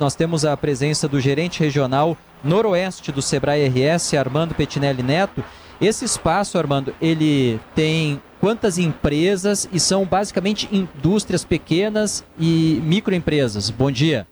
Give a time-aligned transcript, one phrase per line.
[0.00, 5.42] Nós temos a presença do gerente regional noroeste do Sebrae RS, Armando Petinelli Neto.
[5.80, 13.70] Esse espaço, Armando, ele tem quantas empresas e são basicamente indústrias pequenas e microempresas?
[13.70, 14.24] Bom dia.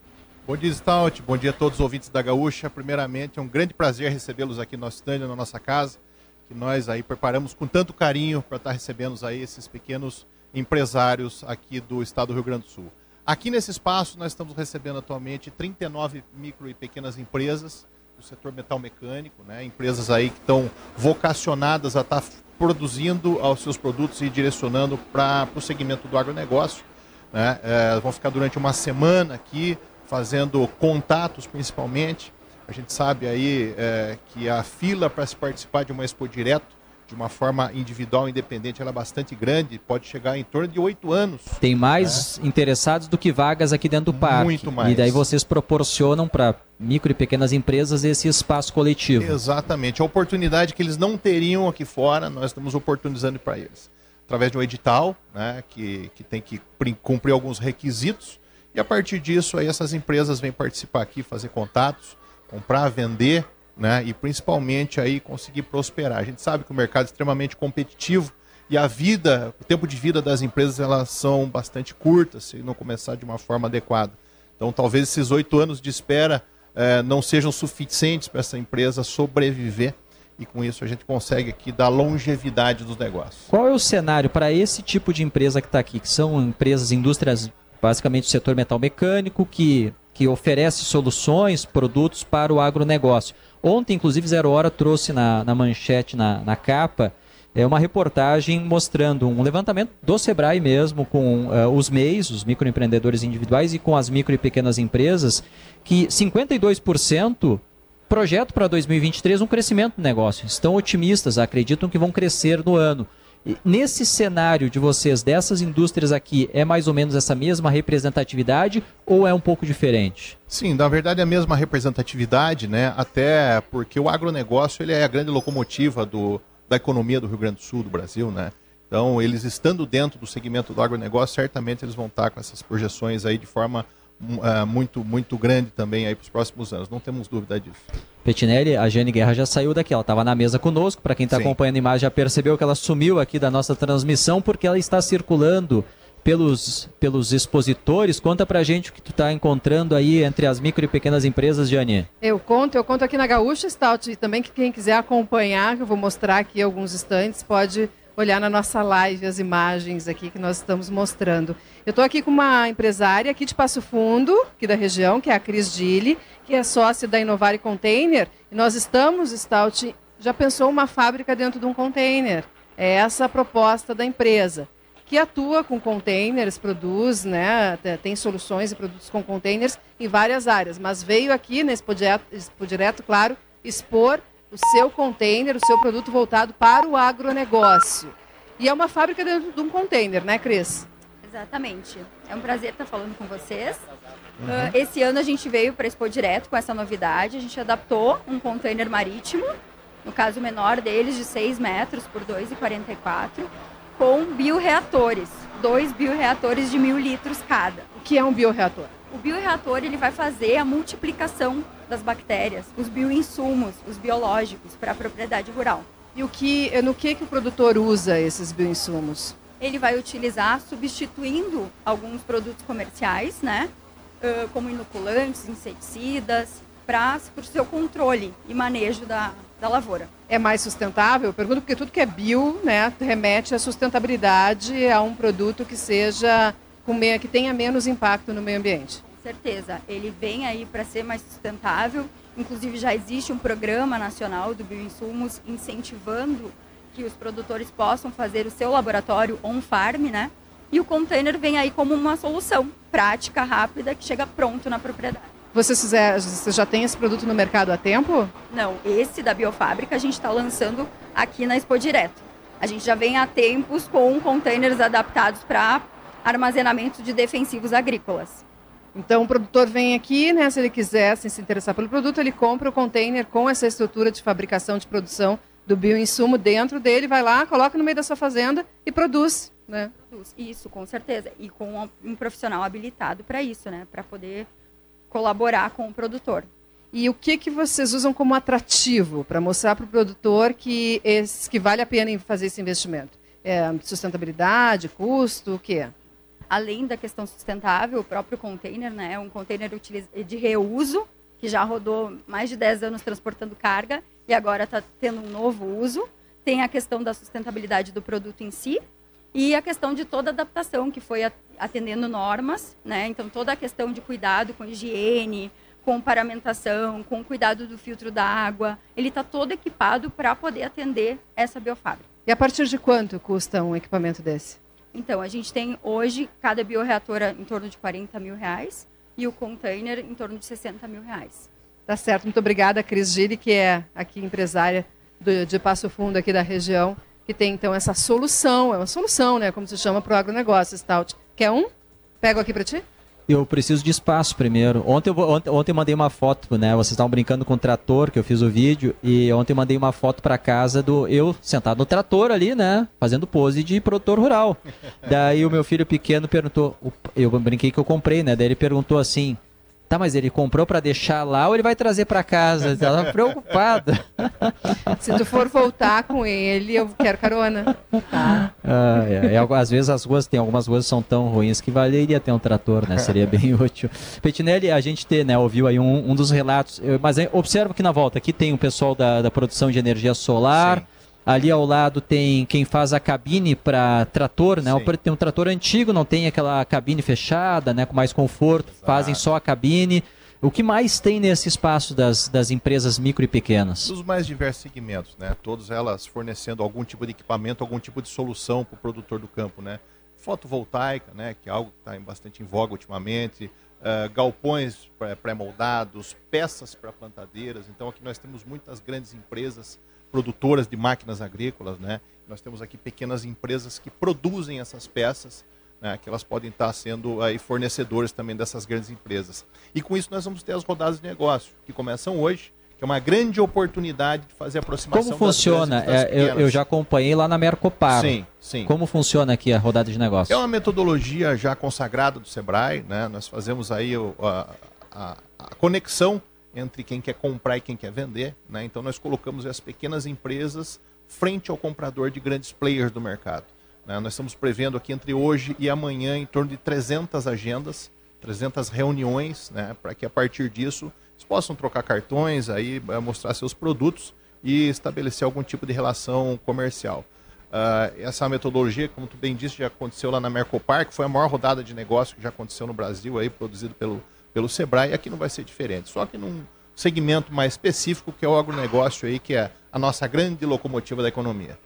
[0.46, 1.20] Bom dia, Stout.
[1.22, 2.70] Bom dia a todos os ouvintes da Gaúcha.
[2.70, 5.98] Primeiramente, é um grande prazer recebê-los aqui no nosso stand, na nossa casa,
[6.46, 11.80] que nós aí preparamos com tanto carinho para estar recebendo aí esses pequenos empresários aqui
[11.80, 12.92] do estado do Rio Grande do Sul.
[13.26, 17.84] Aqui nesse espaço nós estamos recebendo atualmente 39 micro e pequenas empresas
[18.16, 19.64] do setor metal mecânico, né?
[19.64, 22.22] empresas aí que estão vocacionadas a estar
[22.56, 26.84] produzindo os seus produtos e direcionando para o segmento do agronegócio.
[27.32, 27.58] Né?
[27.64, 32.32] É, vão ficar durante uma semana aqui fazendo contatos principalmente.
[32.68, 36.75] A gente sabe aí é, que a fila para se participar de uma Expo Direto
[37.06, 41.12] de uma forma individual, independente, ela é bastante grande, pode chegar em torno de oito
[41.12, 41.40] anos.
[41.60, 42.48] Tem mais né?
[42.48, 44.44] interessados do que vagas aqui dentro do parque.
[44.44, 44.92] Muito mais.
[44.92, 49.30] E daí vocês proporcionam para micro e pequenas empresas esse espaço coletivo.
[49.30, 50.02] Exatamente.
[50.02, 53.90] A oportunidade que eles não teriam aqui fora, nós estamos oportunizando para eles.
[54.24, 56.60] Através de um edital, né, que, que tem que
[57.02, 58.40] cumprir alguns requisitos,
[58.74, 62.16] e a partir disso aí essas empresas vêm participar aqui, fazer contatos,
[62.48, 63.44] comprar, vender,
[63.76, 64.02] né?
[64.04, 66.18] E principalmente aí conseguir prosperar.
[66.18, 68.32] A gente sabe que o mercado é extremamente competitivo
[68.68, 72.74] e a vida, o tempo de vida das empresas elas são bastante curtas se não
[72.74, 74.12] começar de uma forma adequada.
[74.56, 76.42] Então talvez esses oito anos de espera
[76.74, 79.94] eh, não sejam suficientes para essa empresa sobreviver
[80.38, 83.44] e com isso a gente consegue aqui dar longevidade dos negócios.
[83.48, 86.92] Qual é o cenário para esse tipo de empresa que está aqui, que são empresas,
[86.92, 93.34] indústrias, basicamente do setor metal mecânico, que, que oferece soluções, produtos para o agronegócio?
[93.68, 97.12] Ontem, inclusive, Zero Hora trouxe na, na manchete, na, na capa,
[97.52, 103.24] é uma reportagem mostrando um levantamento do Sebrae mesmo, com uh, os MEIs, os microempreendedores
[103.24, 105.42] individuais, e com as micro e pequenas empresas,
[105.82, 107.58] que 52%
[108.08, 110.46] projeto para 2023 um crescimento do negócio.
[110.46, 113.04] Estão otimistas, acreditam que vão crescer no ano.
[113.64, 119.26] Nesse cenário de vocês, dessas indústrias aqui, é mais ou menos essa mesma representatividade ou
[119.26, 120.36] é um pouco diferente?
[120.48, 122.92] Sim, na verdade é a mesma representatividade, né?
[122.96, 127.56] Até porque o agronegócio ele é a grande locomotiva do, da economia do Rio Grande
[127.56, 128.50] do Sul, do Brasil, né?
[128.88, 133.24] Então, eles estando dentro do segmento do agronegócio, certamente eles vão estar com essas projeções
[133.24, 133.84] aí de forma
[134.20, 136.88] uh, muito, muito grande também aí para os próximos anos.
[136.88, 137.76] Não temos dúvida disso.
[138.24, 141.00] Petinelli, a Jane Guerra já saiu daqui, ela estava na mesa conosco.
[141.02, 144.42] Para quem está acompanhando a imagem já percebeu que ela sumiu aqui da nossa transmissão
[144.42, 145.84] porque ela está circulando
[146.26, 148.18] pelos, pelos expositores.
[148.18, 151.68] Conta pra gente o que tu está encontrando aí entre as micro e pequenas empresas,
[151.68, 152.08] Jane.
[152.20, 155.86] Eu conto, eu conto aqui na Gaúcha Stout e também que quem quiser acompanhar, eu
[155.86, 160.56] vou mostrar aqui alguns instantes, pode olhar na nossa live as imagens aqui que nós
[160.56, 161.54] estamos mostrando.
[161.84, 165.34] Eu estou aqui com uma empresária aqui de Passo Fundo, aqui da região, que é
[165.34, 168.28] a Cris Gilli, que é sócia da Inovare Container.
[168.50, 172.44] E nós estamos, Stout, já pensou uma fábrica dentro de um container.
[172.76, 174.68] É essa a proposta da empresa,
[175.04, 180.78] que atua com containers, produz, né, tem soluções e produtos com containers em várias áreas,
[180.78, 181.82] mas veio aqui nesse
[182.32, 184.20] Expo Direto, claro, expor
[184.50, 188.12] o seu container, o seu produto voltado para o agronegócio.
[188.58, 190.86] E é uma fábrica dentro de um container, né, Cris?
[191.28, 191.98] Exatamente.
[192.28, 193.78] É um prazer estar falando com vocês.
[194.40, 194.46] Uhum.
[194.46, 197.36] Uh, esse ano a gente veio para expor direto com essa novidade.
[197.36, 199.44] A gente adaptou um container marítimo,
[200.04, 203.44] no caso menor deles, de 6 metros por 2,44,
[203.98, 205.28] com bioreatores.
[205.60, 207.82] Dois bioreatores de mil litros cada.
[207.96, 208.86] O que é um bioreator?
[209.12, 214.94] O bioreator ele vai fazer a multiplicação das bactérias, os bioinsumos, os biológicos para a
[214.94, 215.82] propriedade rural.
[216.14, 219.34] E o que, no que, que o produtor usa esses bioinsumos?
[219.60, 223.68] Ele vai utilizar substituindo alguns produtos comerciais, né?
[224.52, 226.48] como inoculantes, inseticidas,
[226.86, 230.08] para o seu controle e manejo da, da lavoura.
[230.28, 231.32] É mais sustentável?
[231.32, 236.54] Pergunto porque tudo que é bio né, remete à sustentabilidade, a um produto que seja
[237.20, 239.80] que tenha menos impacto no meio ambiente certeza.
[239.88, 242.06] Ele vem aí para ser mais sustentável.
[242.36, 246.52] Inclusive já existe um programa nacional do bioinsumos incentivando
[246.94, 250.30] que os produtores possam fazer o seu laboratório on-farm, né?
[250.70, 255.26] E o container vem aí como uma solução prática, rápida, que chega pronto na propriedade.
[255.52, 255.74] Você,
[256.52, 258.28] já tem esse produto no mercado há tempo?
[258.52, 262.22] Não, esse da Biofábrica a gente está lançando aqui na Expo Direto.
[262.60, 265.82] A gente já vem há tempos com containers adaptados para
[266.24, 268.45] armazenamento de defensivos agrícolas.
[268.96, 272.70] Então o produtor vem aqui, né, se ele quiser se interessar pelo produto, ele compra
[272.70, 277.44] o container com essa estrutura de fabricação, de produção do bioinsumo dentro dele, vai lá,
[277.44, 279.52] coloca no meio da sua fazenda e produz.
[279.68, 279.90] Né?
[280.38, 281.32] Isso, com certeza.
[281.38, 283.86] E com um profissional habilitado para isso, né?
[283.90, 284.46] Para poder
[285.08, 286.44] colaborar com o produtor.
[286.92, 291.50] E o que, que vocês usam como atrativo para mostrar para o produtor que, esse,
[291.50, 293.18] que vale a pena fazer esse investimento?
[293.42, 295.88] É, sustentabilidade, custo, o quê?
[296.48, 299.70] Além da questão sustentável, o próprio container, né, é um container
[300.24, 301.06] de reuso,
[301.38, 305.66] que já rodou mais de 10 anos transportando carga e agora está tendo um novo
[305.66, 306.08] uso.
[306.44, 308.80] Tem a questão da sustentabilidade do produto em si
[309.34, 313.06] e a questão de toda adaptação que foi atendendo normas, né?
[313.08, 315.50] Então toda a questão de cuidado com higiene,
[315.84, 321.18] com paramentação, com cuidado do filtro da água, ele está todo equipado para poder atender
[321.36, 322.08] essa biofábrica.
[322.26, 324.58] E a partir de quanto custa um equipamento desse?
[324.96, 329.32] Então, a gente tem hoje cada bioreator em torno de 40 mil reais e o
[329.32, 331.50] container em torno de 60 mil reais.
[331.86, 334.86] Tá certo, muito obrigada, Cris Gili, que é aqui empresária
[335.20, 336.96] do, de Passo Fundo aqui da região,
[337.26, 340.76] que tem então essa solução, é uma solução, né, como se chama, para o agronegócio,
[340.76, 341.14] Stout.
[341.36, 341.68] Quer um?
[342.18, 342.82] Pego aqui para ti?
[343.28, 344.84] Eu preciso de espaço primeiro.
[344.86, 346.72] Ontem eu, ontem, ontem eu mandei uma foto, né?
[346.76, 349.76] Vocês estavam brincando com o trator, que eu fiz o vídeo, e ontem eu mandei
[349.76, 352.86] uma foto para casa do eu sentado no trator ali, né?
[353.00, 354.56] Fazendo pose de produtor rural.
[355.08, 356.76] Daí o meu filho pequeno perguntou,
[357.16, 358.36] eu brinquei que eu comprei, né?
[358.36, 359.36] Daí ele perguntou assim:
[359.88, 362.76] Tá, mas ele comprou para deixar lá ou ele vai trazer para casa?
[362.80, 364.04] Ela tá preocupada.
[364.98, 367.76] Se tu for voltar com ele, eu quero carona.
[368.10, 368.50] Tá?
[368.64, 372.18] Ah, é, é, às vezes as ruas tem algumas ruas são tão ruins que valeria
[372.18, 372.98] ter um trator, né?
[372.98, 373.88] Seria bem útil.
[374.20, 377.92] Petinelli, a gente ter, né, ouviu aí um, um dos relatos, mas observa que na
[377.92, 380.78] volta aqui tem o pessoal da, da produção de energia solar.
[380.78, 380.95] Sim
[381.26, 384.72] Ali ao lado tem quem faz a cabine para trator, né?
[384.72, 384.96] Sim.
[385.02, 387.84] Tem um trator antigo, não tem aquela cabine fechada, né?
[387.84, 388.86] Com mais conforto, Exato.
[388.86, 390.04] fazem só a cabine.
[390.40, 393.90] O que mais tem nesse espaço das, das empresas micro e pequenas?
[393.90, 395.34] Os mais diversos segmentos, né?
[395.42, 399.26] Todas elas fornecendo algum tipo de equipamento, algum tipo de solução para o produtor do
[399.26, 399.80] campo, né?
[400.14, 401.34] Fotovoltaica, né?
[401.42, 403.50] Que é algo que está bastante em voga ultimamente.
[403.80, 404.88] Uh, galpões
[405.20, 407.68] pré-moldados, peças para plantadeiras.
[407.68, 412.00] Então aqui nós temos muitas grandes empresas produtoras de máquinas agrícolas, né?
[412.28, 415.44] Nós temos aqui pequenas empresas que produzem essas peças,
[415.80, 415.98] né?
[416.00, 419.44] que elas podem estar sendo aí fornecedores também dessas grandes empresas.
[419.74, 422.84] E com isso nós vamos ter as rodadas de negócio, que começam hoje, que é
[422.84, 425.04] uma grande oportunidade de fazer aproximação.
[425.04, 425.84] Como funciona?
[425.86, 428.02] É, eu, eu, já acompanhei lá na Mercopar.
[428.02, 428.64] Sim, sim.
[428.64, 430.32] Como funciona aqui a rodada de negócio?
[430.32, 433.08] É uma metodologia já consagrada do Sebrae, né?
[433.08, 434.46] Nós fazemos aí a,
[434.92, 436.20] a, a conexão
[436.56, 438.34] entre quem quer comprar e quem quer vender.
[438.48, 438.64] Né?
[438.64, 443.44] Então nós colocamos as pequenas empresas frente ao comprador de grandes players do mercado.
[443.86, 444.00] Né?
[444.00, 447.90] Nós estamos prevendo aqui entre hoje e amanhã em torno de 300 agendas,
[448.22, 449.76] 300 reuniões, né?
[449.80, 454.68] para que a partir disso eles possam trocar cartões, aí eh, mostrar seus produtos e
[454.68, 457.04] estabelecer algum tipo de relação comercial.
[457.46, 461.08] Uh, essa metodologia, como tu bem disse, já aconteceu lá na Mercopar, que foi a
[461.08, 464.02] maior rodada de negócio que já aconteceu no Brasil, aí, produzido pelo
[464.36, 465.88] pelo Sebrae, aqui não vai ser diferente.
[465.88, 466.42] Só que num
[466.74, 471.08] segmento mais específico, que é o agronegócio aí, que é a nossa grande locomotiva da
[471.08, 471.58] economia.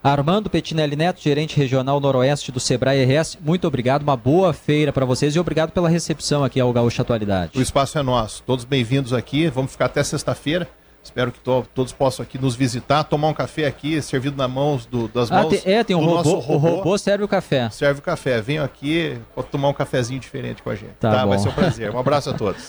[0.00, 5.04] Armando Petinelli Neto, gerente regional noroeste do Sebrae RS, muito obrigado, uma boa feira para
[5.04, 7.58] vocês e obrigado pela recepção aqui ao Gaúcho Atualidade.
[7.58, 10.68] O espaço é nosso, todos bem-vindos aqui, vamos ficar até sexta-feira.
[11.02, 14.84] Espero que to todos possam aqui nos visitar, tomar um café aqui, servido na mãos
[14.84, 15.48] do, das ah, mãos.
[15.48, 17.70] Tem, é, tem um robô, robô, O robô serve o café.
[17.70, 18.40] Serve o café.
[18.40, 20.92] Venham aqui para tomar um cafezinho diferente com a gente.
[21.00, 21.90] Tá, tá vai ser um prazer.
[21.90, 22.60] Um abraço a todos.